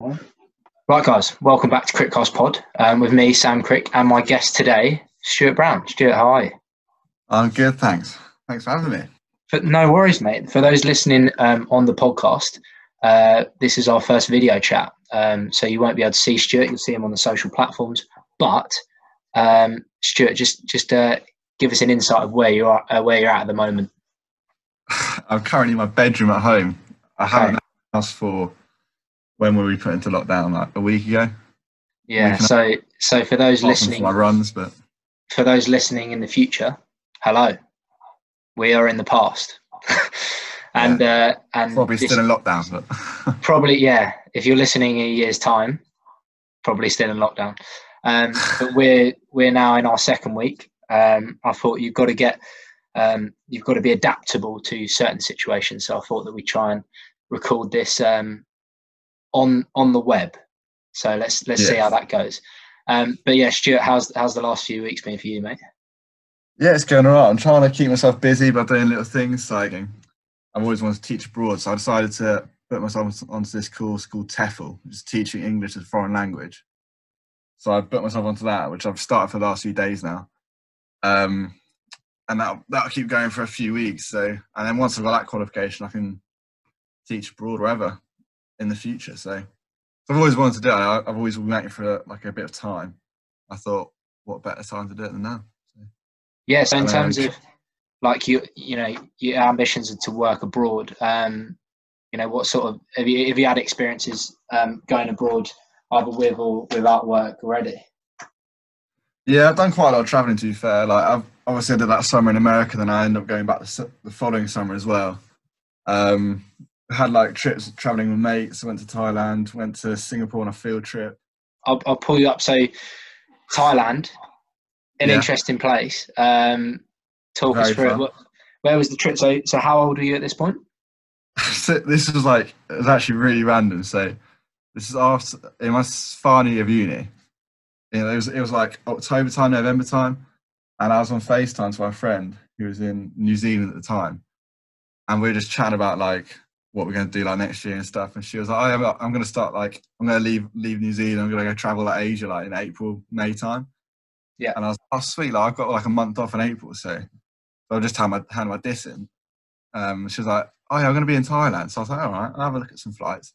[0.00, 4.54] Right, guys, welcome back to Crickcast Pod um, with me, Sam Crick, and my guest
[4.54, 5.86] today, Stuart Brown.
[5.88, 6.50] Stuart, how are you?
[7.28, 8.16] I'm good, thanks.
[8.46, 9.04] Thanks for having me.
[9.50, 10.50] But no worries, mate.
[10.52, 12.60] For those listening um, on the podcast,
[13.02, 16.38] uh, this is our first video chat, um, so you won't be able to see
[16.38, 16.68] Stuart.
[16.68, 18.06] You'll see him on the social platforms.
[18.38, 18.70] But
[19.34, 21.18] um, Stuart, just just uh,
[21.58, 23.90] give us an insight of where you are, uh, where you're at at the moment.
[25.28, 26.78] I'm currently in my bedroom at home.
[27.18, 27.32] I Okay.
[27.36, 27.58] haven't
[27.94, 28.52] asked for
[29.38, 30.52] when were we put into lockdown?
[30.52, 31.30] Like a week ago.
[32.06, 32.36] Yeah.
[32.36, 34.72] can- So so for those Apart listening, my runs, but
[35.30, 36.76] for those listening in the future,
[37.22, 37.56] hello,
[38.56, 39.60] we are in the past,
[40.74, 42.70] and uh, and probably this- still in lockdown.
[42.70, 44.12] But probably yeah.
[44.34, 45.80] If you're listening in a year's time,
[46.64, 47.56] probably still in lockdown.
[48.04, 50.70] Um, but we're we're now in our second week.
[50.90, 52.40] Um, I thought you've got to get
[52.94, 55.86] um, you've got to be adaptable to certain situations.
[55.86, 56.82] So I thought that we try and
[57.30, 58.44] record this um,
[59.32, 60.36] on on the web.
[60.92, 62.40] So let's let's see how that goes.
[62.88, 65.58] Um, but yeah, Stuart, how's how's the last few weeks been for you, mate?
[66.58, 67.30] yeah, it's going alright.
[67.30, 69.50] I'm trying to keep myself busy by doing little things.
[69.50, 69.88] Like I've
[70.62, 74.28] always wanted to teach abroad, so I decided to put myself onto this course called
[74.28, 76.64] TEFL, which is teaching English as a foreign language.
[77.58, 80.28] So I put myself onto that, which I've started for the last few days now.
[81.02, 81.54] Um,
[82.28, 84.06] and that that'll keep going for a few weeks.
[84.06, 86.20] So, and then once I've got that qualification, I can
[87.06, 88.00] teach abroad wherever
[88.58, 89.16] in the future.
[89.16, 89.42] So,
[90.10, 90.72] I've always wanted to do it.
[90.72, 92.94] I- I've always been waiting for like a bit of time.
[93.50, 93.92] I thought,
[94.24, 95.44] what better time to do it than now?
[96.46, 96.64] Yeah.
[96.64, 97.36] So in terms of
[98.02, 100.96] like you you know your ambitions are to work abroad.
[101.00, 101.56] Um,
[102.12, 105.50] you know what sort of have you have you had experiences um, going abroad
[105.92, 107.84] either with or without work already?
[109.26, 110.36] Yeah, I've done quite a lot of traveling.
[110.36, 113.22] To be fair, like I've obviously I did that summer in America, then I ended
[113.22, 115.18] up going back the, the following summer as well.
[115.86, 116.44] Um,
[116.90, 118.64] had like trips traveling with mates.
[118.64, 121.18] I went to Thailand, went to Singapore on a field trip.
[121.66, 122.40] I'll, I'll pull you up.
[122.40, 122.56] So
[123.52, 124.10] Thailand,
[125.00, 125.16] an Yeah.
[125.16, 126.08] interesting place.
[126.16, 126.80] Um,
[127.34, 127.90] talk us Very through it.
[127.90, 127.98] fun.
[128.00, 128.14] What,
[128.62, 129.18] where was the trip?
[129.18, 130.56] So so how old were you at this point?
[131.52, 133.82] so this was like it was actually really random.
[133.84, 134.14] So
[134.74, 137.08] this is after in my final year of uni.
[137.92, 140.26] You know, it was it was like October time, November time,
[140.80, 143.82] and I was on FaceTime to my friend who was in New Zealand at the
[143.82, 144.22] time,
[145.08, 146.26] and we were just chatting about like
[146.78, 148.14] what we're going to do like next year and stuff.
[148.14, 150.46] And she was like, "Oh, yeah, I'm going to start like I'm going to leave
[150.54, 151.20] leave New Zealand.
[151.20, 153.66] I'm going to go travel like Asia like in April, May time."
[154.38, 154.52] Yeah.
[154.54, 156.72] And I was, like, oh sweet, like I've got like a month off in April,
[156.74, 157.02] so
[157.68, 159.08] I'll just had my had my diss in.
[159.74, 161.90] Um, she was like, "Oh yeah, I'm going to be in Thailand." So I was
[161.90, 163.34] like, "All right, I'll have a look at some flights."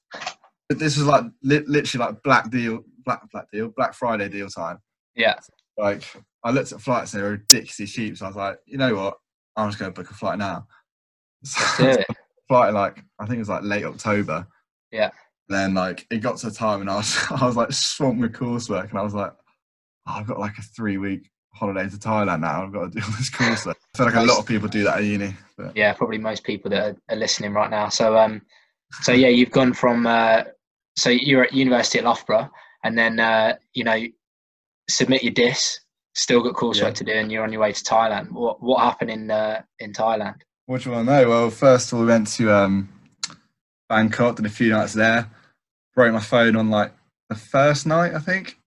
[0.70, 4.48] But this was like li- literally like black deal, black black deal, Black Friday deal
[4.48, 4.78] time.
[5.16, 5.36] Yeah.
[5.78, 6.04] Like
[6.46, 8.18] I looked at flights and they were ridiculously cheap.
[8.18, 9.18] So I was like, you know what?
[9.58, 10.66] I'm just going to book a flight now.
[11.46, 12.08] So Do it.
[12.48, 14.48] Flight like I think it was like late October.
[14.92, 15.12] Yeah.
[15.50, 18.34] Then like it got to the time and I was I was like swamped with
[18.34, 19.32] coursework and I was like,
[20.08, 22.64] oh, I've got like a three week holiday to Thailand now.
[22.64, 23.76] I've got to do all this coursework.
[23.94, 25.36] I feel like a lot of people do that at uni.
[25.58, 27.90] But Yeah, probably most people that are, are listening right now.
[27.90, 28.42] So um,
[29.02, 30.44] so yeah, you've gone from uh,
[30.98, 32.50] so you're at university at Loughborough,
[32.84, 34.02] and then uh, you know
[34.90, 35.80] submit your dis.
[36.16, 36.90] Still got coursework Yeah.
[36.92, 38.32] to do, and you're on your way to Thailand.
[38.32, 40.36] What what happened in uh, in Thailand?
[40.66, 41.30] What do you want to know?
[41.30, 42.90] Well, first of all, we went to um,
[43.90, 45.30] Bangkok, did a few nights there.
[45.96, 46.94] Broke my phone on like
[47.30, 48.58] the first night, I think.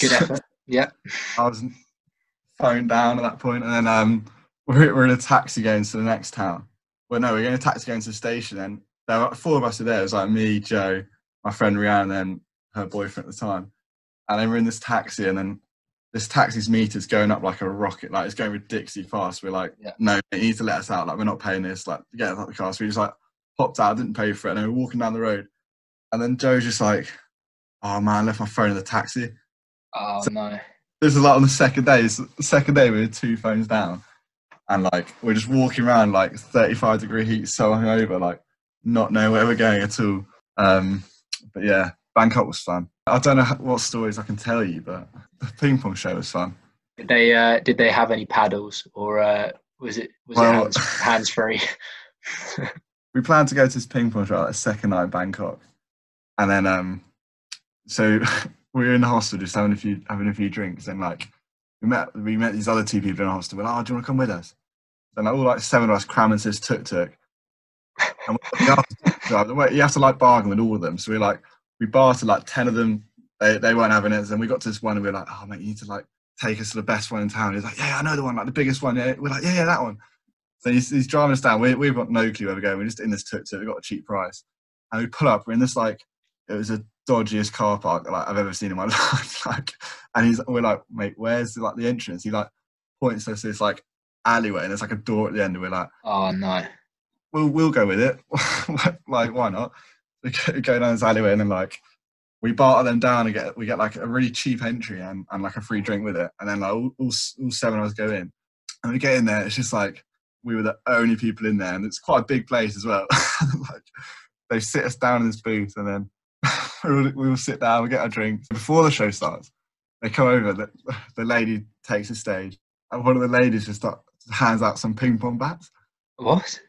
[0.00, 0.40] Good effort.
[0.66, 0.90] Yeah.
[1.38, 1.62] I was
[2.58, 4.24] phoned down at that point, and then um,
[4.66, 6.66] we're, we're in a taxi going to the next town.
[7.10, 9.64] Well, no, we're in a taxi going to the station, and there were four of
[9.64, 10.00] us are there.
[10.00, 11.04] It was like me, Joe,
[11.44, 12.40] my friend Rihanna, and then
[12.74, 13.70] her boyfriend at the time.
[14.28, 15.60] And then we're in this taxi, and then
[16.12, 19.42] this taxi's meter's going up like a rocket, like it's going ridiculously fast.
[19.42, 19.92] We're like, Yeah.
[19.98, 21.06] no, you need to let us out.
[21.06, 21.86] Like we're not paying this.
[21.86, 22.72] Like get out of the car.
[22.72, 23.12] So we just like
[23.58, 25.46] popped out, didn't pay for it, and then we're walking down the road.
[26.12, 27.10] And then Joe's just like,
[27.82, 29.30] oh man, I left my phone in the taxi
[29.94, 30.58] Oh So- no.
[31.00, 32.00] this is like on the second day.
[32.02, 34.02] It's the second day we were two phones down,
[34.68, 38.40] and like we're just walking around like 35 degree heat, so hungover, like
[38.84, 40.26] not knowing where we're going at all.
[40.58, 41.02] Um,
[41.54, 42.88] but yeah, Bangkok was fun.
[43.06, 45.08] I don't know what stories I can tell you, but
[45.40, 46.56] the ping pong show was fun.
[46.96, 49.50] Did they uh, did they have any paddles, or uh,
[49.80, 51.60] was it was it Well- hands hands free?
[53.14, 55.60] We planned to go to this ping pong show like the second night in Bangkok,
[56.38, 57.02] and then um,
[57.86, 58.20] so
[58.74, 61.28] we were in the hostel just having a few having a few drinks, and like
[61.80, 63.58] we met we met these other two people in the hostel.
[63.58, 64.54] We're like, oh, do you want to come with us?
[65.16, 67.12] And like, all like seven of us cram into this tuk tuk.
[68.26, 69.72] And we have to, drive.
[69.72, 70.96] You have to like bargain with all of them.
[70.96, 71.42] So we're like
[71.82, 73.02] we bartered like ten of them.
[73.40, 74.30] They they weren't having it.
[74.30, 75.86] And we got to this one and we are like, oh mate, you need to
[75.86, 76.04] like
[76.40, 77.54] take us to the best one in town.
[77.54, 78.94] He's like, yeah, I know the one, like the biggest one.
[78.94, 79.98] Yeah, we're like, yeah, yeah, that one.
[80.60, 81.60] So he's, he's driving us down.
[81.60, 82.78] We, we've got no clue where we're going.
[82.78, 83.58] We're just in this tuk tuk.
[83.58, 84.44] We got a cheap price,
[84.92, 85.44] and we pull up.
[85.44, 86.00] We're in this like
[86.48, 89.44] it was a dodgiest car park like I've ever seen in my life.
[89.44, 89.72] like,
[90.14, 92.22] and he's we're like, mate, where's like the entrance?
[92.22, 92.48] He like
[93.00, 93.82] points us to this like
[94.24, 96.64] alleyway, and there's like a door at the end, and we're like, Oh no.
[97.32, 98.20] we'll we'll go with it.
[99.08, 99.72] like, why not?
[100.22, 100.30] We
[100.60, 101.78] go down this alleyway, and then like
[102.42, 105.42] we barter them down and get we get like a really cheap entry and, and
[105.42, 107.10] like a free drink with it, and then like all, all,
[107.42, 108.32] all seven of us go in,
[108.82, 109.44] and we get in there.
[109.44, 110.04] It's just like
[110.44, 113.06] we were the only people in there, and it's quite a big place as well.
[113.70, 113.82] like
[114.50, 116.10] they sit us down in this booth, and then
[116.84, 119.50] we will, we will sit down, we get our drinks before the show starts.
[120.02, 120.52] They come over.
[120.52, 120.68] The,
[121.16, 122.58] the lady takes the stage,
[122.90, 123.98] and one of the ladies just like,
[124.30, 125.70] hands out some ping pong bats.
[126.16, 126.60] What?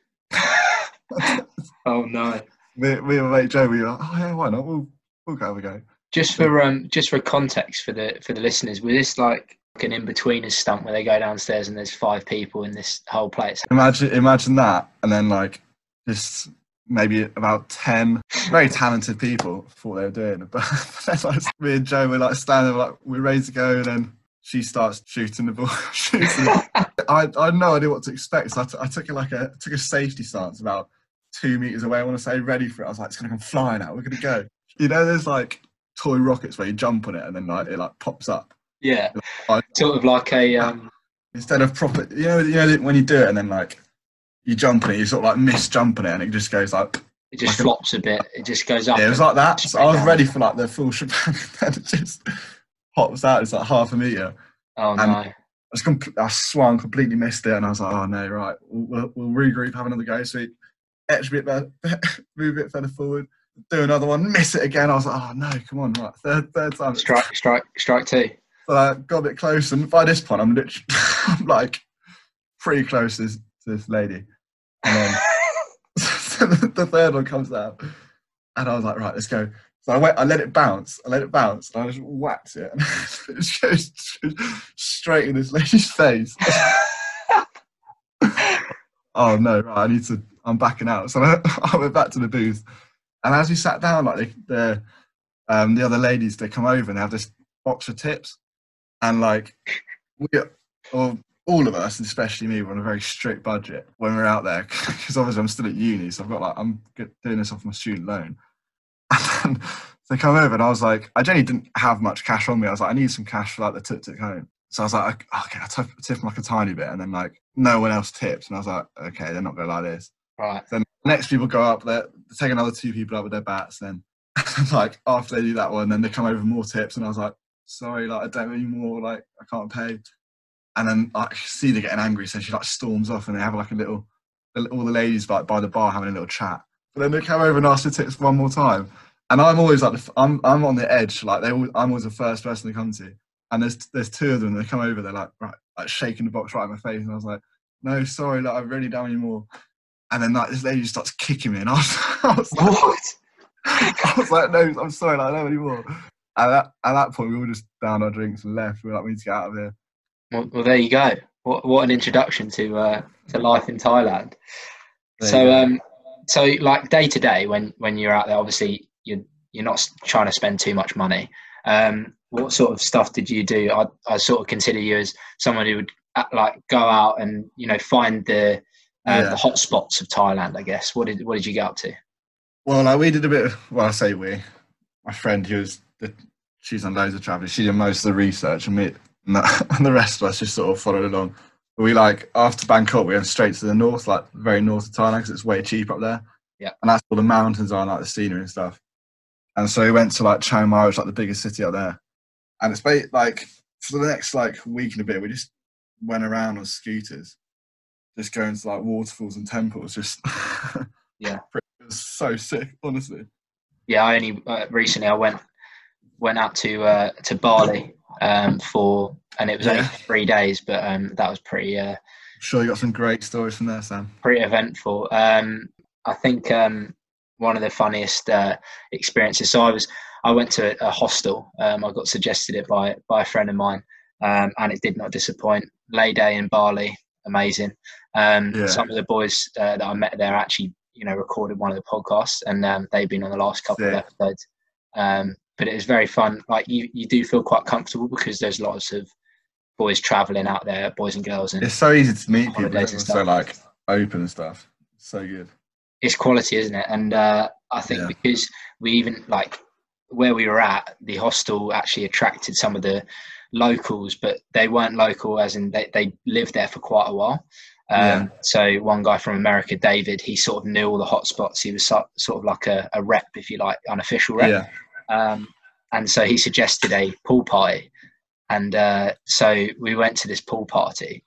[1.86, 2.42] oh no.
[2.76, 4.66] Me, me and mate Joe, we were like, oh yeah, why not?
[4.66, 4.88] We'll
[5.26, 5.82] we'll go have a go.
[6.12, 9.92] Just for um, just for context for the for the listeners, was this like an
[9.92, 13.62] Inbetweeners stunt where they go downstairs and there's five people in this whole place?
[13.72, 15.62] Imagine imagine that, and then like
[16.08, 16.50] just
[16.88, 20.64] maybe about ten very talented people thought they were doing it, but
[21.06, 24.14] then, like, me and Joe were like standing, like we're ready to go, and then
[24.42, 25.68] she starts shooting the ball.
[25.94, 26.48] shooting
[27.10, 29.32] I I had no idea what to expect, so I, t- I took it like
[29.32, 30.90] a took a safety stance about
[31.40, 32.00] two meters away.
[32.00, 32.86] I want to say ready for it.
[32.86, 33.96] I was like, it's gonna come flying out.
[33.96, 34.46] We're gonna go.
[34.80, 35.62] You know, there's like
[36.02, 38.54] toy rockets where you jump on it and then like it like pops up.
[38.82, 39.12] Yeah,
[39.50, 40.90] I- sort of like a um,
[41.34, 43.80] instead of proper you know you know when you do it and then like
[44.46, 46.74] you jump on it you sort of like miss jumping it and it just goes
[46.74, 46.98] like
[47.32, 48.22] it just Like flops a bit.
[48.36, 49.00] It just goes up.
[49.00, 50.06] yeah, it was like that so I was down.
[50.08, 52.28] ready for like the full shebang and it just
[52.96, 54.34] pops out it's like half a meter
[54.78, 55.18] oh and- no.
[55.18, 55.34] I
[55.72, 59.10] was compl- I swung completely missed it and I was like oh no right we'll,
[59.16, 60.50] we'll, we'll regroup have another go so we
[61.10, 61.72] edge a bit better,
[62.38, 63.28] move it further forward
[63.70, 66.52] do another one miss it again I was like oh no come on right third
[66.54, 68.32] third time Strike, strike, strike two.
[68.68, 70.86] So I got a bit close, and by this point, I'm literally
[71.28, 71.82] I'm like
[72.60, 74.24] pretty close to this, to this lady.
[74.84, 75.14] And then
[75.98, 77.82] the, the third one comes out,
[78.56, 79.50] and I was like, right, let's go.
[79.82, 82.56] So I went, I let it bounce, I let it bounce, and I just whacked
[82.56, 83.92] it, and it just goes
[84.78, 86.34] straight in this lady's face.
[89.14, 91.12] oh no, right, I need to, I'm backing out.
[91.12, 91.40] So I,
[91.74, 92.64] I went back to the booth,
[93.24, 94.84] and as we sat down, like the, the,
[95.48, 97.32] um, the other ladies, they come over and they have this
[97.66, 98.38] box of tips,
[99.02, 99.56] and like
[100.20, 100.28] we,
[100.92, 104.44] or all of us, especially me, we're on a very strict budget when we're out
[104.44, 106.82] there because obviously I'm still at uni, so I've got like I'm
[107.24, 108.38] doing this off my student loan.
[109.46, 109.64] And then
[110.10, 112.68] they come over, and I was like, I generally didn't have much cash on me.
[112.68, 114.48] I was like, I need some cash for like the tuk tuk home.
[114.70, 117.12] So I was like, okay, I tip, tip them like a tiny bit, and then
[117.12, 119.84] like no one else tips, and I was like, okay, they're not going to like
[119.84, 120.12] this.
[120.44, 120.64] Right.
[120.70, 122.02] Then the next people go up, they
[122.38, 123.80] take another two people up with their bats.
[123.80, 124.04] Then,
[124.74, 127.18] like after they do that one, then they come over more tips, and I was
[127.18, 127.34] like,
[127.66, 130.00] sorry, like I don't have any more, like I can't pay.
[130.76, 133.56] And then I see they're getting angry, so she like storms off, and they have
[133.56, 134.06] like a little,
[134.58, 136.62] all the ladies like by the bar having a little chat.
[136.94, 138.92] But then they come over and ask for tips one more time,
[139.30, 142.04] and I'm always like, the I'm I'm on the edge, like they, always, I'm always
[142.04, 143.14] the first person to come to.
[143.52, 144.56] And there's there's two of them.
[144.56, 147.12] They come over, they're like right, like shaking the box right in my face, and
[147.12, 147.40] I was like,
[147.82, 149.46] no, sorry, like I've really done any more.
[150.14, 152.72] And then like this lady just starts kicking me, and I was, I was like,
[152.72, 153.00] What?
[153.66, 155.86] I was like, no, I'm sorry, like, I don't have any more.
[156.38, 158.84] At that, at that point, we all just down our drinks and left.
[158.84, 159.76] We were like, we need to get out of here.
[160.32, 161.12] Well, well, there you go.
[161.44, 164.34] What what an introduction to uh, to life in Thailand.
[165.20, 165.82] There so um,
[166.28, 169.22] so like day to day when when you're out there, obviously you're
[169.52, 171.30] you're not trying to spend too much money.
[171.66, 173.72] Um, what sort of stuff did you do?
[173.72, 177.46] I I sort of consider you as someone who would uh, like go out and
[177.58, 178.62] you know find the
[179.08, 179.30] uh, Yeah.
[179.30, 180.58] the hot spots of Thailand.
[180.58, 180.96] I guess.
[180.96, 181.94] What did what did you get up to?
[182.66, 184.42] Well, like, we did a bit of, well, I say we,
[185.06, 186.14] my friend who was, the,
[186.62, 188.94] she's on loads of traveling, she did most of the research, and, me,
[189.28, 191.36] and, the, and the rest of us just sort of followed along.
[191.76, 194.94] But we like, after Bangkok, we went straight to the north, like very north of
[194.94, 196.22] Thailand, because it's way cheap up there.
[196.58, 196.70] Yeah.
[196.82, 198.80] And that's all the mountains are, and, like the scenery and stuff.
[199.58, 201.74] And so we went to like Chiang Mai, which is like the biggest city up
[201.74, 202.00] there.
[202.62, 203.46] And it's like,
[203.82, 205.52] for the next like week and a bit, we just
[206.02, 207.36] went around on scooters,
[208.18, 210.22] just going to like waterfalls and temples, just.
[211.20, 211.40] Yeah.
[211.80, 213.26] It was so sick, honestly.
[213.88, 215.38] Yeah, I only uh, recently I went
[216.20, 220.84] went out to uh, to Bali um, for and it was only three days, but
[220.86, 221.78] um, that was pretty.
[221.80, 221.96] Uh,
[222.40, 224.12] Sure, you got some great stories from there, Sam.
[224.22, 225.08] pretty eventful.
[225.12, 225.70] Um,
[226.06, 226.94] I think um,
[227.38, 228.58] one of the funniest uh,
[228.92, 229.50] experiences.
[229.50, 229.88] So I was,
[230.26, 231.50] I went to a hostel.
[231.60, 233.82] Um, I got suggested it by by a friend of mine,
[234.22, 235.64] um, and it did not disappoint.
[235.92, 237.72] Lay day in Bali, amazing.
[238.16, 238.68] Um, Yeah.
[238.68, 241.78] Some of the boys uh, that I met there actually, you know, recorded one of
[241.78, 244.48] the podcasts, and um, they've been on the last couple of episodes.
[244.96, 246.42] Um, but it was very fun.
[246.50, 249.08] Like you, you do feel quite comfortable because there's lots of
[249.78, 252.66] boys traveling out there, boys and girls, and It's so easy to meet people.
[252.66, 253.56] And Everyone's so like
[253.88, 254.70] open and stuff.
[254.98, 255.48] So good.
[256.02, 256.86] it's quality, isn't it?
[256.90, 258.08] And uh, I think Yeah.
[258.08, 258.48] because
[258.80, 259.58] we even like
[260.14, 263.04] where we were at, the hostel actually attracted some of the
[263.52, 267.46] locals, but they weren't local as in they, they lived there for quite a while.
[267.90, 268.28] Um, Yeah.
[268.42, 271.62] So one guy from America, David, he sort of knew all the hot spots.
[271.62, 274.70] He was so, sort of like a, a rep, if you like, unofficial rep.
[275.10, 275.16] Yeah.
[275.16, 275.48] Um,
[275.92, 277.92] and so he suggested a pool party.
[278.50, 281.24] And uh, so we went to this pool party.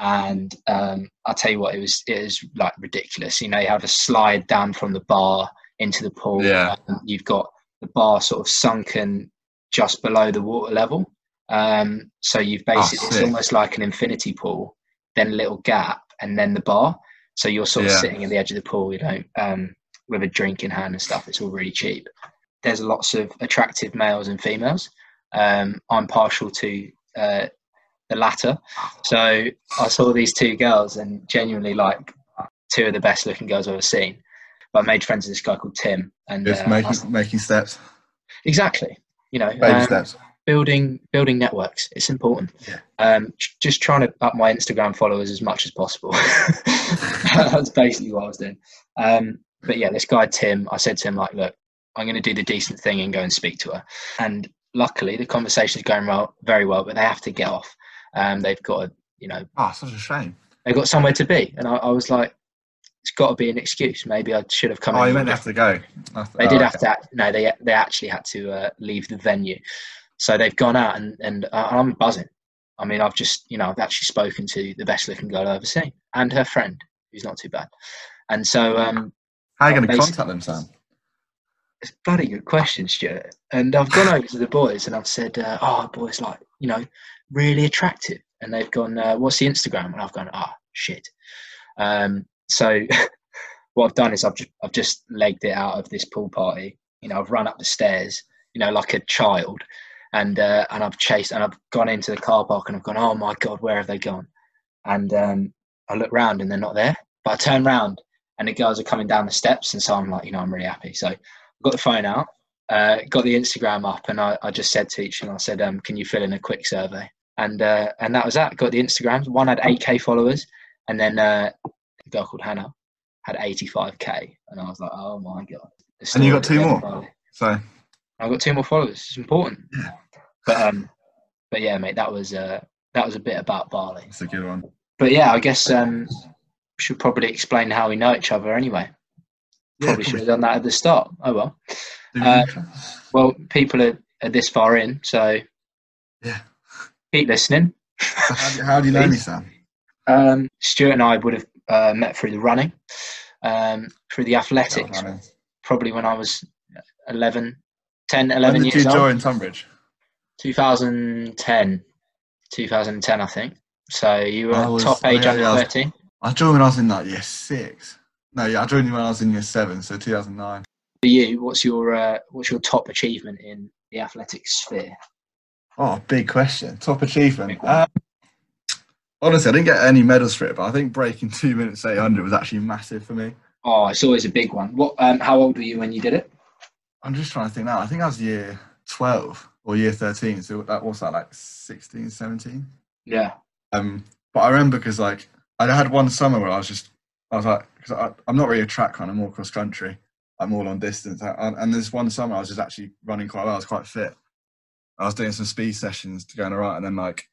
[0.00, 3.40] And um, I'll tell you what, it was it was like ridiculous.
[3.40, 5.48] You know, you have a slide down from the bar
[5.78, 6.42] into the pool.
[6.42, 6.74] Yeah.
[6.88, 7.48] and you've got
[7.84, 9.30] the bar sort of sunken
[9.72, 11.10] just below the water level.
[11.50, 14.76] Um, so you've basically it's almost like an infinity pool,
[15.16, 16.98] then a little gap, and then the bar.
[17.34, 17.98] So you're sort of Yeah.
[17.98, 19.74] sitting at the edge of the pool, you know, um,
[20.08, 21.28] with a drink in hand and stuff.
[21.28, 22.06] It's all really cheap.
[22.62, 24.88] There's lots of attractive males and females.
[25.32, 27.46] Um, I'm partial to uh,
[28.08, 28.56] the latter.
[29.02, 29.16] So
[29.80, 32.14] I saw these two girls and genuinely like
[32.72, 34.22] two of the best looking girls I've ever seen.
[34.74, 37.38] But I made friends with this guy called Tim, and Just uh, making was- making
[37.38, 37.78] steps,
[38.44, 38.98] exactly,
[39.30, 40.16] you know, baby um, steps.
[40.46, 41.88] building building networks.
[41.96, 42.52] It's important.
[42.68, 42.80] Yeah.
[42.98, 46.12] Um, just trying to up my Instagram followers as much as possible.
[47.34, 48.56] That's basically what I was doing.
[49.00, 51.54] Um, but yeah, this guy Tim, I said to him like, look,
[51.96, 53.84] I'm going to do the decent thing and go and speak to her.
[54.18, 56.84] And luckily, the conversation is going well, very well.
[56.84, 57.74] But they have to get off.
[58.16, 60.36] Um, they've got, a, you know, Ah, such a shame.
[60.64, 61.54] they've got somewhere to be.
[61.56, 62.34] And I, I was like,
[63.04, 64.06] it's got to be an excuse.
[64.06, 64.96] Maybe I should have come.
[64.96, 65.78] Oh, you meant have to go.
[66.16, 66.64] After- they oh, did okay.
[66.64, 66.96] have to.
[67.12, 69.58] No, they they actually had to uh, leave the venue.
[70.16, 72.28] So they've gone out, and and uh, I'm buzzing.
[72.78, 75.56] I mean, I've just you know I've actually spoken to the best looking girl I've
[75.56, 76.80] ever seen, and her friend,
[77.12, 77.68] who's not too bad.
[78.30, 79.12] And so um,
[79.56, 80.64] How are you going to contact them, Sam?
[81.82, 83.36] it's a bloody good question, Stuart.
[83.52, 86.68] And I've gone over to the boys and I've said, uh, "Oh, boys, like you
[86.68, 86.82] know,
[87.30, 91.06] really attractive." And they've gone, uh, "What's the Instagram?" And I've gone, "Ah, shit."
[91.76, 92.80] Um, so
[93.74, 96.78] what I've done is I've just, I've just legged it out of this pool party.
[97.00, 98.22] You know, I've run up the stairs,
[98.54, 99.60] you know, like a child,
[100.12, 102.96] and uh, and I've chased and I've gone into the car park and I've gone,
[102.96, 104.26] "Oh my god, where have they gone?"
[104.86, 105.52] And um,
[105.90, 106.96] I look round and they're not there.
[107.24, 108.00] But I turn round
[108.38, 110.52] and the girls are coming down the steps, and so I'm like, you know, I'm
[110.52, 110.92] really happy.
[110.94, 111.16] So I
[111.62, 112.26] got the phone out,
[112.68, 115.60] uh, got the Instagram up, and I, I just said to each and I said,
[115.60, 118.56] um, "Can you fill in a quick survey?" And uh, and that was that.
[118.56, 119.28] Got the Instagrams.
[119.28, 120.46] One had 8k followers,
[120.88, 121.50] and then uh,
[122.06, 122.72] a girl called Hannah
[123.22, 125.68] had 85k, and I was like, "Oh my god!"
[126.14, 127.08] And you got two more?
[127.32, 127.58] So
[128.20, 129.06] I've got two more followers.
[129.08, 129.60] It's important.
[130.46, 130.90] But um,
[131.50, 134.02] but yeah, mate, that was uh, that was a bit about Bali.
[134.04, 134.62] that's a good one.
[134.98, 136.06] But yeah, I guess um,
[136.78, 138.90] should probably explain how we know each other anyway.
[139.80, 141.10] Probably should have done that at the start.
[141.22, 141.58] Oh well.
[142.20, 142.44] uh.
[143.14, 145.38] Well, people are, are this far in, so
[146.22, 146.40] Yeah.
[147.10, 147.72] keep listening.
[147.98, 149.16] How, do, how do you know me.
[149.28, 149.50] Sam?
[150.06, 152.72] Um, Stuart and I would have uh, met through the running,
[153.42, 155.18] um, through the athletics, How
[155.62, 156.44] probably when I was
[157.08, 157.56] 11,
[158.08, 158.98] 10, 11 did years you old.
[158.98, 159.66] join Tonbridge?
[160.38, 161.84] 2010,
[162.52, 163.54] 2010, I think.
[163.90, 165.92] So you were was- top age yeah, under yeah, I was-
[166.22, 167.98] I joined when I was in like year six.
[168.32, 170.64] No, yeah, I joined when I was in year seven, so 2009.
[171.02, 174.96] For you, what's your uh, what's your top achievement in the athletics sphere?
[175.76, 176.78] Oh, big question.
[176.78, 177.60] Top achievement.
[177.60, 177.88] Big.
[179.24, 182.22] Honestly, I didn't get any medals for it, but I think breaking two minutes 800
[182.22, 183.34] was actually massive for me.
[183.64, 184.76] Oh, it's always a big one.
[184.76, 184.94] What?
[184.98, 186.30] Um, how old were you when you did it?
[187.02, 187.78] I'm just trying to think now.
[187.78, 190.42] I think I was year 12 or year 13.
[190.42, 192.66] So that was that like 16, 17.
[193.06, 193.32] Yeah.
[193.72, 194.04] Um,
[194.34, 195.26] but I remember because like
[195.58, 196.90] I had one summer where I was just
[197.30, 199.96] I was like because I'm not really a track runner, I'm more cross country.
[200.38, 203.44] I'm all on distance, and, and this one summer I was just actually running quite
[203.44, 203.54] well.
[203.54, 204.14] I was quite fit.
[204.98, 207.30] I was doing some speed sessions to go on the right, and then like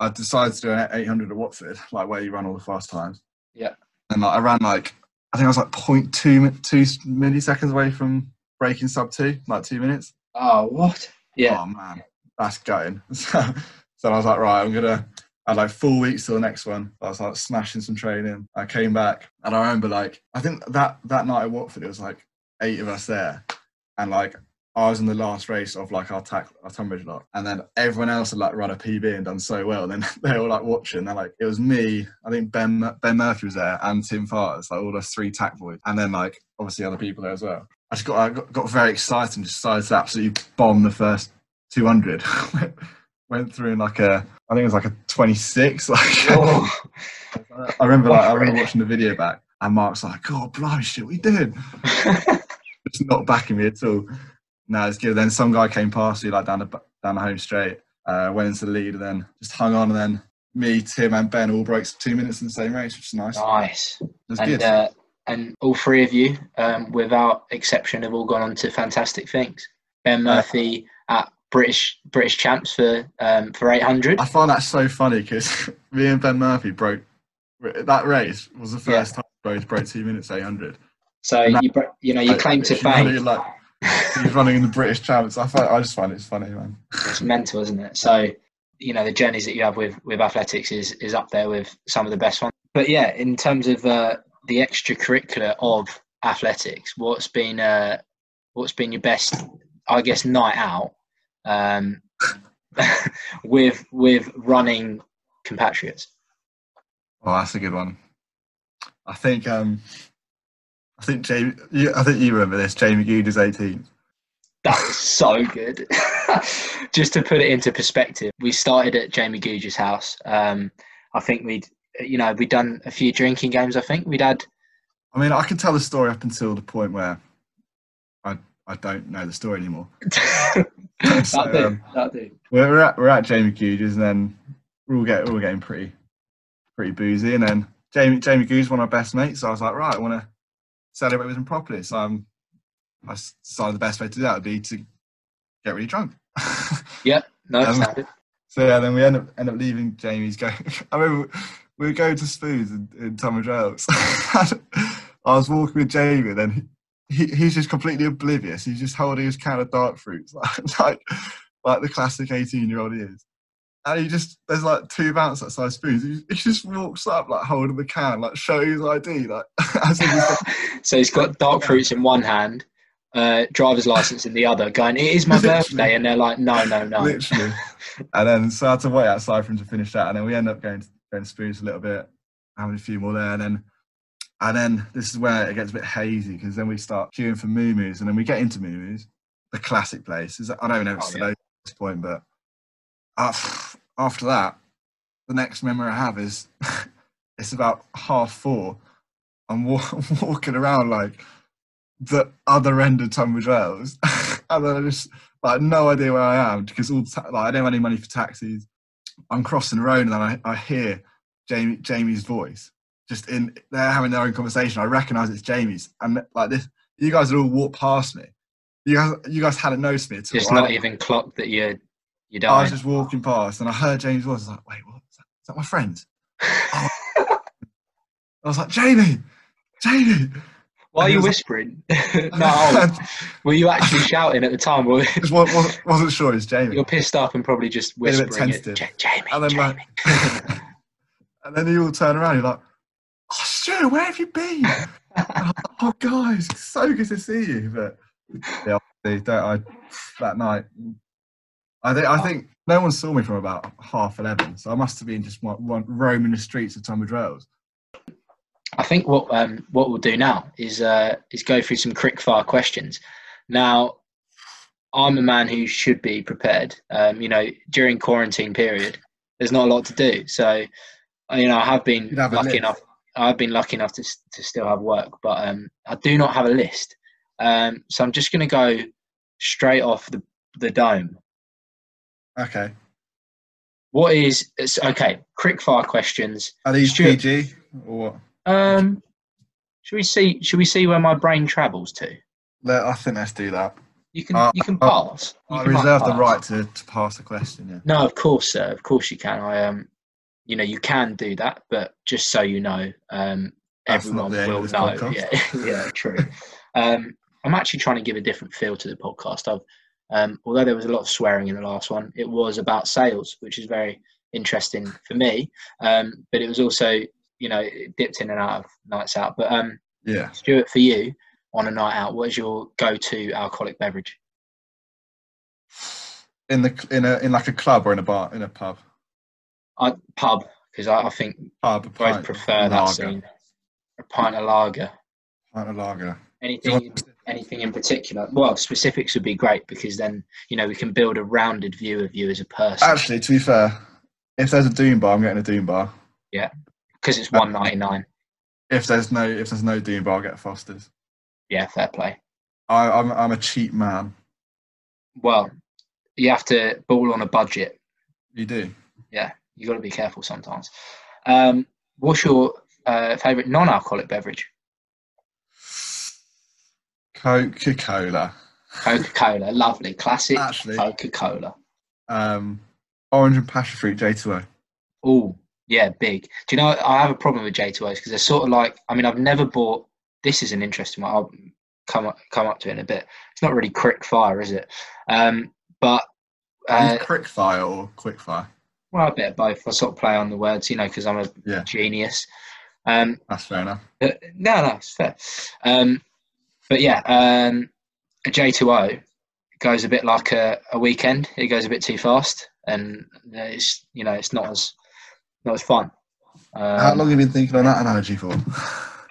[0.00, 2.90] I decided to do an 800 at Watford, like where you run all the fast
[2.90, 3.20] times.
[3.54, 3.74] Yeah.
[4.10, 4.94] And like I ran like
[5.32, 9.80] I think I was like 0.2 two milliseconds away from breaking sub two, like two
[9.80, 10.14] minutes.
[10.34, 11.10] Oh, what?
[11.36, 11.60] Yeah.
[11.60, 12.02] Oh man,
[12.38, 13.02] that's going.
[13.12, 13.40] So,
[13.96, 15.06] so I was like, right, I'm gonna.
[15.46, 16.92] I had like four weeks till the next one.
[17.00, 18.46] I was like smashing some training.
[18.54, 21.88] I came back and I remember like I think that that night at Watford it
[21.88, 22.26] was like
[22.62, 23.44] eight of us there,
[23.96, 24.34] and like
[24.78, 27.62] I was in the last race of like our TAC our Tonbridge lot, and then
[27.76, 29.82] everyone else had like run a PB and done so well.
[29.82, 31.04] And then they were like watching.
[31.04, 32.06] They're like, it was me.
[32.24, 35.58] I think Ben Ben Murphy was there and Tim Fars, like all us three TAC
[35.58, 37.66] boys, and then like obviously other people there as well.
[37.90, 41.32] I just got I got, got very excited and decided to absolutely bomb the first
[41.72, 42.22] 200.
[43.30, 45.90] Went through in like a, I think it was like a 26.
[45.90, 46.70] Like Oh,
[47.80, 51.04] I remember, like I remember watching the video back, and Mark's like, "God, blimey, shit,
[51.04, 52.38] we did." you doing?"
[52.92, 54.06] Just not backing me at all.
[54.68, 55.14] No, it's good.
[55.14, 58.48] Then some guy came past me like down the down the home straight, uh, went
[58.48, 60.22] into the lead, and then just hung on, and then
[60.54, 63.36] me, Tim, and Ben all broke two minutes in the same race, which is nice.
[63.36, 64.02] nice.
[64.28, 64.62] And good.
[64.62, 64.88] uh,
[65.26, 69.66] and all three of you, um, without exception, have all gone on to fantastic things.
[70.04, 74.20] Ben Murphy at British British champs for um, for 800.
[74.20, 77.02] I find that so funny because me and Ben Murphy broke
[77.60, 80.78] that race was the first time we both broke two minutes eight hundred.
[81.22, 83.24] So you bro- you know you claim to fame.
[83.24, 83.44] Like,
[83.82, 85.38] he's running in the British champs.
[85.38, 86.76] I find, I just find it's funny, man.
[87.06, 87.96] It's mental, isn't it?
[87.96, 88.28] So
[88.78, 91.76] you know the journeys that you have with with athletics is is up there with
[91.88, 92.52] some of the best ones.
[92.74, 94.16] But yeah, in terms of uh,
[94.46, 95.88] the extracurricular of
[96.24, 97.98] athletics, what's been uh,
[98.54, 99.34] what's been your best,
[99.88, 100.92] I guess, night out
[101.44, 102.02] um,
[103.44, 105.00] with with running
[105.44, 106.08] compatriots?
[107.22, 107.96] Oh, that's a good one.
[109.06, 109.80] I think um,
[110.98, 111.52] I think Jamie.
[111.70, 112.74] You, I think you remember this.
[112.74, 113.84] Jamie Googe is eighteen.
[114.64, 115.86] That was so good.
[116.92, 120.16] Just to put it into perspective, we started at Jamie Googe's house.
[120.24, 120.72] Um,
[121.14, 121.66] I think we'd,
[122.00, 123.76] you know, we'd done a few drinking games.
[123.76, 124.44] I think we'd had.
[125.14, 127.20] I mean, I can tell the story up until the point where
[128.24, 128.36] I
[128.66, 129.86] I don't know the story anymore.
[130.02, 131.66] that So, do.
[131.66, 132.30] um, That do.
[132.50, 134.38] We're, at we're at Jamie Googe's, and then
[134.86, 135.92] we're all get we're all getting pretty
[136.76, 139.40] pretty boozy, and then Jamie Jamie Googe one of our best mates.
[139.40, 140.26] So I was like, right, I want to
[140.98, 141.82] celebrate with him properly.
[141.82, 142.26] So I'm,
[143.06, 144.78] I decided the best way to do that would be to
[145.64, 146.12] get really drunk.
[147.04, 147.84] Yeah, no, Um.
[148.48, 150.36] So yeah, then we end up end up leaving Jamie's.
[150.36, 150.48] Go.
[150.92, 151.30] I remember
[151.78, 153.86] we were going to Spoons in, in Tunbridge Wells.
[153.90, 154.56] I
[155.24, 156.68] was walking with Jamie, and then
[157.08, 158.64] he, he's just completely oblivious.
[158.64, 161.00] He's just holding his can of dark fruits, like like,
[161.64, 163.24] like the classic eighteen year old he is.
[163.92, 166.02] And he just there's like two bouncers outside Spoons.
[166.02, 169.44] He, he just walks up like holding the can, like showing his ID, like
[169.88, 170.38] he's
[170.82, 172.64] so he's got dark fruits in one hand,
[173.14, 175.58] uh, driver's license in the other, going, "It is my Literally.
[175.58, 177.52] birthday," and they're like, "No, no, no." literally.
[178.14, 180.24] and then so I had to wait outside for him to finish that, and then
[180.24, 182.08] we end up going to, going to Spoons a little bit,
[182.56, 183.64] having a few more there, and then
[184.40, 187.36] and then this is where it gets a bit hazy because then we start queuing
[187.38, 188.96] for moo and then we get into moo
[189.52, 190.40] the classic place.
[190.60, 191.30] I don't know if it's Oh, yeah.
[191.30, 192.22] at this point, but
[193.16, 194.58] af- after that,
[195.26, 196.48] the next memory I have is
[197.38, 198.76] it's about half four.
[199.48, 199.82] I'm wa-
[200.22, 201.22] walking around like
[202.00, 203.98] the other end of Tunbridge Wells,
[204.50, 205.08] and then I just
[205.42, 207.78] like no idea where I am because all the ta- like I don't have any
[207.78, 208.66] money for taxis.
[209.30, 211.02] I'm crossing the road and then I, I hear
[211.48, 212.70] Jamie Jamie's voice
[213.08, 214.80] just in they're having their own conversation.
[214.80, 218.24] I recognise it's Jamie's, and like this, you guys had all walked past me.
[218.84, 220.38] You guys, you guys hadn't noticed me at all.
[220.38, 221.78] Just I- not even clocked that you're
[222.30, 224.26] you're I was just walking past and I heard James.
[224.26, 224.96] I was like, wait, what?
[225.10, 225.98] Is that, is that my friend?
[227.20, 227.38] Oh.
[228.44, 229.18] I was like, Jamie,
[229.82, 230.28] Jamie.
[230.92, 231.82] Why are you was like- whispering?
[232.38, 232.86] no,
[233.44, 234.86] were you actually shouting at the time?
[234.86, 236.76] Or just wa- wa- wasn't sure it's Jamie.
[236.76, 238.52] you're pissed up and probably just Bit a bit whispering it.
[238.64, 238.80] tentative.
[238.80, 239.62] "Ja- Jamie, And then, Jamie.
[240.06, 240.60] like-
[241.44, 242.36] and then you all turn around.
[242.36, 244.62] You're like, oh, Stu, where have you been?
[244.62, 247.72] Like, oh, guys, it's so good to see you.
[247.74, 247.98] But
[248.66, 249.60] yeah, I?
[250.20, 250.64] That night,
[251.82, 254.98] I think I think no one saw me from about half eleven, so I must
[254.98, 257.46] have been just roaming the streets of Tunbridge Wells.
[258.76, 262.20] I think what um, what we'll do now is uh, is go through some quick
[262.20, 263.00] fire questions.
[263.48, 263.96] Now,
[264.92, 266.76] I'm a man who should be prepared.
[266.90, 268.98] Um, you know, during quarantine period,
[269.38, 270.26] there's not a lot to do.
[270.26, 270.64] So,
[271.32, 272.80] you know, I have been have lucky enough.
[273.16, 276.46] I've been lucky enough to to still have work, but um, I do not have
[276.46, 276.96] a list.
[277.38, 278.78] Um, so I'm just going to go
[279.40, 280.22] straight off the
[280.58, 281.18] the dome.
[282.38, 282.70] Okay,
[283.90, 285.20] What is it's, okay?
[285.36, 286.52] Quick fire questions.
[286.64, 287.20] are these Stuart.
[287.20, 287.52] PG
[287.86, 288.16] or what?
[288.46, 289.02] Um,
[289.82, 290.38] should we see?
[290.42, 292.10] Should we see where my brain travels to?
[292.62, 293.76] Let, I think let's do that.
[294.12, 295.34] You can Uh, you can uh, pass.
[295.50, 297.68] You I can, reserve the right to, to pass the question.
[297.68, 297.80] Yeah.
[297.84, 298.70] No, of course, sir.
[298.72, 299.40] Of course you can.
[299.40, 299.88] I um,
[300.46, 303.52] you know, you can do that, but just so you know, um,
[303.86, 304.96] That's everyone the aim of will know.
[304.96, 305.14] podcast.
[305.14, 306.18] Yeah, yeah, true.
[306.74, 309.46] um, I'm actually trying to give a different feel to the podcast.
[309.46, 309.60] I've,
[310.10, 312.88] um, although there was a lot of swearing in the last one, it was about
[312.88, 314.00] sales, which is very
[314.32, 315.50] interesting for me.
[315.80, 317.00] Um, but it was also,
[317.38, 319.36] you know, it dipped in and out of nights out.
[319.36, 320.30] But um, Yeah.
[320.30, 321.14] Stuart, for you
[321.54, 324.18] on a night out, what is your go-to alcoholic beverage?
[326.48, 328.78] In the in a in like a club or in a bar in a pub.
[329.78, 331.94] I, pub, because I, I think Pub.
[331.94, 333.22] pint, prefer that lager, scene.
[334.00, 334.90] A pint of lager.
[335.54, 336.18] Pint of lager.
[336.42, 336.94] Anything,
[337.28, 338.28] anything in particular?
[338.32, 342.00] Well, specifics would be great because then you know we can build a rounded view
[342.00, 342.88] of you as a person.
[342.88, 343.78] Actually, to be fair,
[344.36, 345.92] if there's a Doom bar, I'm getting a Doom bar.
[346.32, 346.50] Yeah,
[346.94, 348.04] because it's one ninety nine.
[348.70, 350.90] If there's no if there's no Doom bar, I'll get Foster's.
[351.48, 352.20] Yeah, fair play.
[352.68, 354.14] I, I'm I'm a cheap man.
[355.22, 355.50] Well,
[356.16, 357.78] you have to ball on a budget.
[358.34, 358.70] You do.
[359.10, 360.70] Yeah, you got to be careful sometimes.
[361.26, 361.66] Um,
[361.98, 362.54] what's your
[362.86, 364.48] uh, favorite non-alcoholic beverage?
[367.22, 368.34] Coca Cola.
[368.82, 370.76] Coca Cola, lovely, classic Actually.
[370.76, 371.54] Coca Cola.
[372.08, 372.60] Um,
[373.12, 374.46] orange and passion fruit J2O.
[375.04, 376.22] Oh, yeah, big.
[376.46, 378.78] Do you know I have a problem with J2Os because they're sort of like.
[378.88, 379.86] I mean, I've never bought.
[380.22, 381.12] This is an interesting one.
[381.12, 381.30] I'll
[381.86, 383.06] come up, come up to it in a bit.
[383.32, 384.70] It's not really quick fire, is it?
[385.08, 386.02] Um, but
[386.68, 388.48] uh, quick fire or quick fire?
[388.92, 389.62] well, a bit of both.
[389.66, 391.62] I sort of play on the words, you know, because I'm a Yeah.
[391.64, 392.26] genius.
[392.86, 393.82] Um, That's fair enough.
[394.00, 395.14] Uh, no, no, it's fair.
[395.64, 396.00] Um,
[396.68, 397.68] but yeah, um,
[398.26, 399.02] a J2O
[399.60, 401.28] goes a bit like a, a weekend.
[401.36, 404.72] It goes a bit too fast, and it's you know it's not as
[405.44, 405.90] not as fun.
[406.54, 408.32] Um, How long have you been thinking on that analogy for?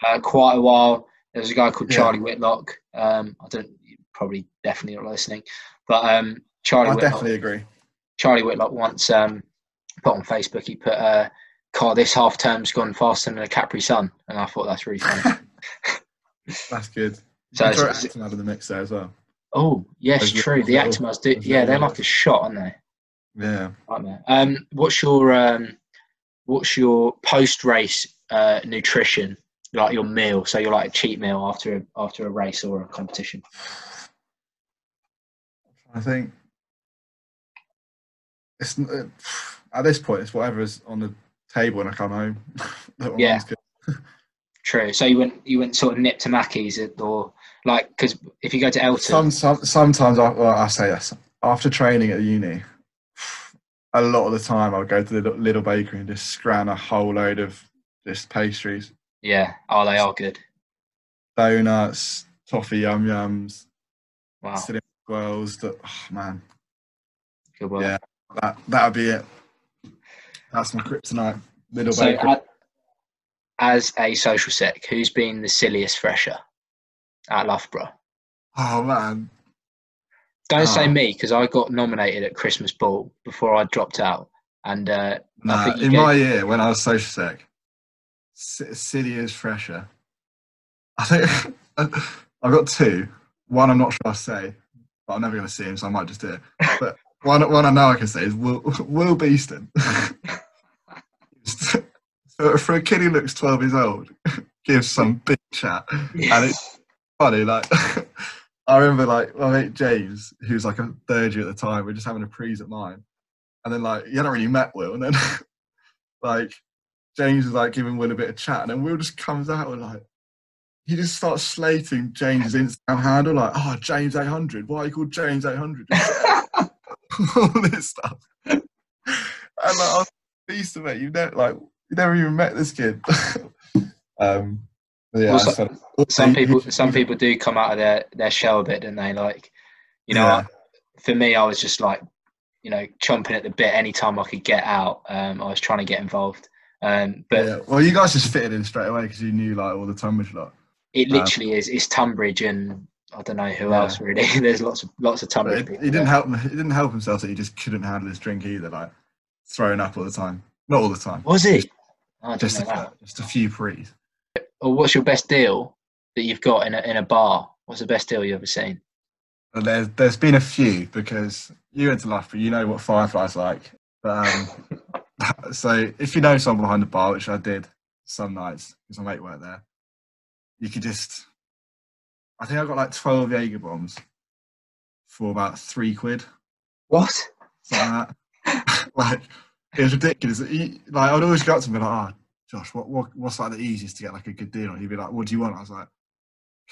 [0.05, 1.07] Uh, quite a while.
[1.33, 1.97] There's a guy called Yeah.
[1.97, 2.73] Charlie Whitlock.
[2.93, 3.69] Um, I don't
[4.13, 5.43] probably definitely not listening,
[5.87, 7.11] but um, Charlie I Whitlock.
[7.11, 7.63] definitely agree.
[8.17, 9.43] Charlie Whitlock once um,
[10.03, 10.65] put on Facebook.
[10.65, 11.29] He put, uh,
[11.73, 14.99] "Car, this half term's gone faster than a Capri Sun," and I thought that's really
[14.99, 15.37] funny.
[16.71, 17.19] That's good.
[17.57, 19.11] So So throw Acton out of the mix there as well.
[19.53, 20.63] Oh, yes, Those true.
[20.63, 21.35] The Actimels do.
[21.41, 22.75] Yeah, they're like a shot, aren't they?
[23.35, 23.71] Yeah.
[23.87, 24.17] Aren't they?
[24.27, 25.75] Um, what's your um,
[26.45, 29.35] what's your post race uh, nutrition?
[29.73, 32.83] Like your meal, so you're like a cheat meal after a, after a race or
[32.83, 33.41] a competition.
[35.95, 36.31] I think
[38.59, 39.05] it's uh,
[39.73, 41.13] at this point it's whatever is on the
[41.51, 42.11] table when I come
[42.99, 43.17] home.
[43.17, 43.39] Yeah.
[44.63, 44.93] True.
[44.93, 47.33] So you went you went sort of nip to Maccy's at- or
[47.67, 51.13] like because if you go to Elton, Some, some, sometimes I, well, I say this
[51.43, 52.63] after training at uni.
[53.93, 56.75] A lot of the time, I'll go to the little, bakery and just scran a
[56.75, 57.63] whole load of
[58.05, 60.37] just pastries, yeah, oh they are good.
[61.35, 63.65] donuts, toffee yum yums,
[64.41, 64.55] Wow,
[65.05, 65.57] swirls.
[65.57, 66.41] That oh, man,
[67.59, 67.81] good work.
[67.83, 67.97] Yeah.
[68.41, 69.25] that that would be it.
[70.53, 71.39] That's my kryptonite.
[71.73, 72.35] Little So, bakery.
[73.59, 76.37] as a social sec, who's been the silliest fresher
[77.29, 77.89] at Loughborough?
[78.57, 79.29] oh man,
[80.49, 80.91] Don't say Oh.
[80.91, 84.29] me because I got nominated at Christmas ball before I dropped out,
[84.65, 87.45] and uh, Nah, in gave- my year when I was social sec,
[88.33, 89.87] City is fresher.
[90.97, 91.55] I think
[92.41, 93.07] I've got two.
[93.47, 94.53] One I'm not sure I'll say,
[95.07, 96.41] but I'm never going to see him, so I might just do it.
[96.79, 99.71] But one, one I know I can say is Will, Will Beeston.
[102.37, 104.09] for, for a kid who looks 12 years old,
[104.65, 105.85] gives some big chat.
[105.91, 106.76] And it's
[107.19, 107.65] funny, like,
[108.67, 111.85] I remember, like, my mate James, who was like a third year at the time,
[111.85, 113.03] we are just having a prees at mine.
[113.65, 114.93] And then, like, you hadn't really met Will.
[114.93, 115.13] And then,
[116.21, 116.53] like,
[117.15, 118.61] James was like giving Will a bit of chat.
[118.61, 120.03] And then Will just comes out and, like,
[120.85, 124.67] he just starts slating James's Instagram handle, like, oh, James 800.
[124.67, 125.87] Why are you called James 800?
[127.35, 128.17] All this stuff.
[128.45, 128.61] And,
[129.63, 130.11] like, I was
[130.47, 133.01] pleased to mate, you've never, like, you never even met this kid.
[134.19, 134.61] um,
[135.13, 135.77] yeah, Well, I so-
[136.09, 139.13] some people some people do come out of their their shell a bit, don't they?
[139.13, 139.51] Like,
[140.05, 140.45] you know, Yeah.
[141.01, 142.01] for me, I was just like,
[142.63, 145.01] you know, chomping at the bit anytime I could get out.
[145.09, 146.49] Um, I was trying to get involved.
[146.81, 147.59] Um, but yeah.
[147.67, 150.33] Well, you guys just fitted in straight away because you knew like all the Tonbridge
[150.33, 150.53] lot.
[150.93, 153.81] it Um, literally is it's Tonbridge and I don't know who Yeah.
[153.81, 154.25] else really.
[154.39, 155.83] There's lots of lots of Tonbridge it, people.
[155.85, 156.27] he didn't help.
[156.39, 158.69] He didn't help himself that he just couldn't handle his drink either.
[158.69, 158.91] Like
[159.47, 160.43] throwing up all the time.
[160.67, 161.23] Not all the time.
[161.23, 161.69] Was he?
[162.37, 162.67] Just that.
[162.67, 163.93] a, just a few prees.
[164.61, 165.77] Or what's your best deal
[166.15, 167.49] that you've got in a in a bar?
[167.65, 168.81] What's the best deal you've ever seen?
[169.53, 173.35] But there's there's been a few because you went to Loughborough, you know what Firefly's
[173.35, 173.71] like.
[174.03, 174.47] But um,
[175.51, 177.67] so if you know someone behind the bar, which I did
[178.05, 179.63] some nights because my mate worked there,
[180.59, 181.25] you could just.
[182.39, 183.97] I think I got like twelve Jaeger bombs
[185.07, 186.23] for about three quid,
[186.87, 187.11] What?
[187.71, 188.09] like
[188.45, 188.89] that.
[188.95, 189.21] like
[189.77, 190.39] it was ridiculous.
[190.39, 192.17] Like I'd always go up to him and be like, "Oh,
[192.49, 194.89] Josh, what, what what's like the easiest to get like a good deal?" on?" He'd
[194.89, 195.87] be like, "What do you want?" I was like,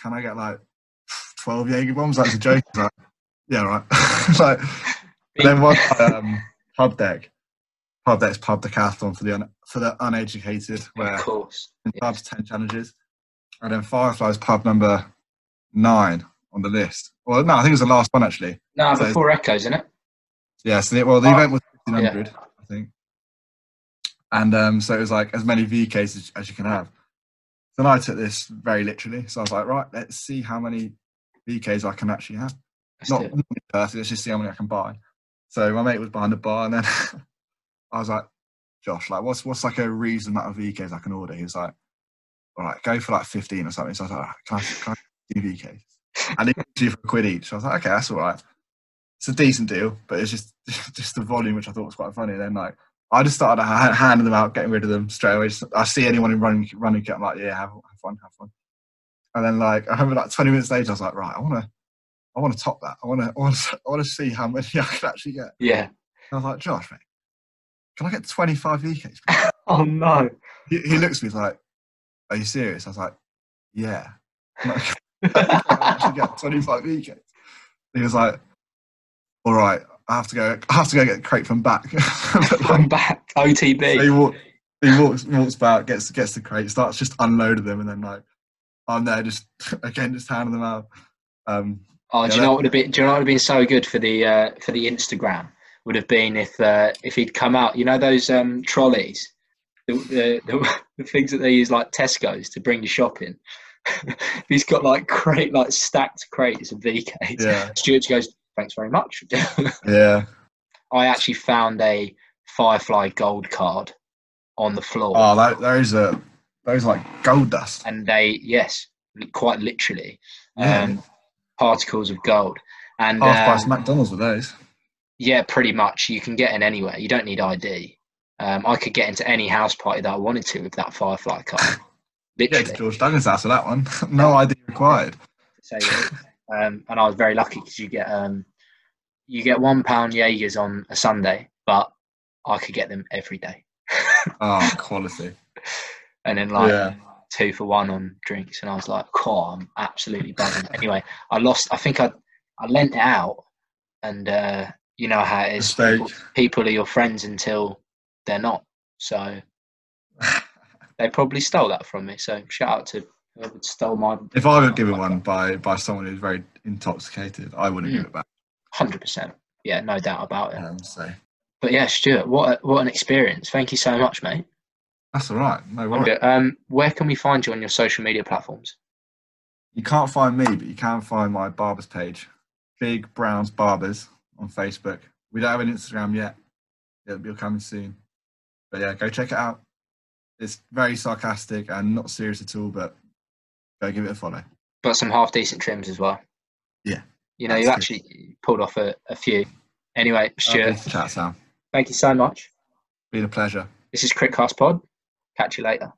[0.02, 0.60] "Can I get like
[1.44, 2.64] twelve Jaeger bombs?" That's a joke.
[2.76, 2.92] Like,
[3.48, 3.84] yeah, right.
[4.40, 4.60] like
[5.36, 6.42] then one um,
[6.78, 7.30] pub deck.
[8.06, 11.72] Pub deck's pub decathlon for the un, for the uneducated, where Of course.
[11.86, 12.94] in pubs ten challenges,
[13.62, 15.06] and then Firefly's pub number
[15.74, 17.12] nine on the list.
[17.26, 18.60] Well, no, I think it was the last one actually.
[18.76, 19.88] No, So- before Echoes, isn't it?
[20.64, 22.45] Yeah, so the, well, the Oh, event was fifteen hundred, I think,
[24.32, 26.92] and um, so it was like as many VKs as, as you can have.
[27.78, 30.94] Then I took this very literally, so I was like, right, let's see how many
[31.50, 32.56] VKs I can actually have.
[33.02, 33.34] Let's Not it.
[33.72, 34.96] personally, let's just see how many I can buy.
[35.50, 36.84] So my mate was behind the bar, and then
[37.92, 38.26] I was like,
[38.84, 41.34] Josh, like, what's what's like a reasonable amount of VKs I can order?
[41.34, 41.74] He was like,
[42.58, 43.94] all right, go for like fifteen or something.
[43.94, 45.82] So I was like, right, can I, can I do VKs?
[46.38, 47.48] And he do for a quid each.
[47.48, 48.42] So I was like, okay, that's all right.
[49.20, 50.54] It's a decent deal, but it's just
[50.94, 52.38] just the volume which I thought was quite funny.
[52.38, 52.76] then like
[53.12, 55.48] I just started handing them out, getting rid of them straight away.
[55.48, 58.34] Just, I see anyone in running running kit, I'm like, yeah, have, have fun, have
[58.34, 58.52] fun.
[59.36, 61.64] And then like I remember like 20 minutes later, I was like, right, I want
[61.64, 61.70] to
[62.36, 62.98] I want to top that.
[63.04, 65.34] I want to, I want to, I want to see how many I can actually
[65.34, 65.52] get.
[65.60, 65.90] Yeah.
[66.32, 67.00] I was like, Josh, mate,
[67.98, 69.20] can I get 25 VKs?
[69.68, 70.30] Oh no.
[70.70, 71.58] he, he looks at me he's like,
[72.30, 72.86] are you serious?
[72.86, 73.16] I was like,
[73.74, 74.10] yeah.
[74.64, 74.96] Like,
[75.36, 77.20] I actually get 25 VKs?
[77.96, 78.40] He was like,
[79.44, 81.86] all right, I have to go, I have to go get crate from back.
[82.50, 83.32] But, like, back.
[83.38, 84.18] So he, OTB.
[84.18, 84.36] walk,
[84.82, 88.24] he walks walks back, gets gets the crate, starts just unloading them, and then like
[88.88, 89.48] I'm there just
[89.84, 90.88] again just handing them out.
[91.48, 91.82] Um,
[92.14, 92.92] Oh, do you know what would have been?
[92.92, 95.50] Do you know what would have been so good for the uh, for the Instagram?
[95.86, 97.76] Would have been if uh, if he'd come out.
[97.76, 99.34] You know those um, trolleys,
[99.88, 103.36] the, the, the the things that they use like Tesco's to bring you shopping.
[104.50, 107.42] he's got like crate like stacked crates of VKs.
[107.42, 109.24] yeah, Stuart goes, "Thanks very much."
[109.86, 110.26] yeah.
[110.92, 112.16] I actually found a
[112.48, 113.92] Firefly Gold card
[114.58, 116.20] on the floor, Oh, that, those are
[116.64, 117.84] those are like gold dust.
[117.86, 118.88] and they yes,
[119.34, 120.20] quite literally,
[120.58, 120.84] Yeah.
[120.84, 121.04] um,
[121.60, 122.58] particles of gold.
[123.00, 124.54] And Half price um, McDonald's with those.
[125.20, 126.10] Yeah, pretty much.
[126.10, 126.98] You can get in anywhere.
[126.98, 127.98] You don't need ID.
[128.40, 131.42] Um, I could get into any house party that I wanted to with that Firefly
[131.44, 131.80] card.
[132.40, 132.74] Literally.
[132.74, 133.86] George Duggan's house with that one.
[134.12, 135.16] no ID required.
[135.62, 135.78] So,
[136.54, 138.46] um, and I was very lucky because you get um,
[139.28, 141.92] you get one pound Jaegers on a Sunday, but
[142.46, 143.64] I could get them every day,
[144.42, 145.36] Oh, quality.
[146.26, 146.94] and then like Yeah.
[147.32, 151.38] two for one on drinks, and I was like, "Cool, I'm absolutely buzzing." anyway, I
[151.40, 151.68] lost.
[151.72, 152.12] I think I
[152.60, 153.44] I lent it out,
[154.04, 155.74] and uh, you know how it is.
[155.74, 157.82] People, people are your friends until
[158.26, 158.64] they're not.
[158.98, 159.42] So
[161.00, 162.18] they probably stole that from me.
[162.18, 163.06] So shout out to
[163.38, 167.98] my If I were given one by by someone who's very intoxicated, I wouldn't Mm.
[167.98, 168.26] give it back.
[168.74, 169.34] hundred percent.
[169.64, 170.58] Yeah, no doubt about it.
[170.58, 171.10] Um, so
[171.62, 173.50] But yeah, Stuart, what a, what an experience!
[173.50, 174.46] Thank you so much, mate.
[175.14, 175.62] that's all right.
[175.72, 176.18] No worries.
[176.22, 178.78] Um, where can we find you on your social media platforms?
[179.74, 182.28] You can't find me, but you can find my barbers page,
[182.80, 185.00] Big Browns Barbers on Facebook.
[185.32, 186.36] We don't have an Instagram yet.
[187.06, 187.96] It'll be coming soon.
[188.72, 189.62] But yeah, go check it out.
[190.40, 192.96] It's very sarcastic and not serious at all, but
[193.82, 194.44] go give it a follow.
[194.84, 196.20] Got some half decent trims as well.
[196.84, 197.02] Yeah,
[197.38, 199.46] You know, you actually pulled off a, a few.
[199.96, 201.36] Anyway, oh, Stuart, Lovely chat, Sam.
[201.74, 202.52] thank you so much.
[203.12, 203.68] Been a pleasure.
[203.92, 204.80] This is Crickcast Pod.
[205.38, 205.92] Catch you later.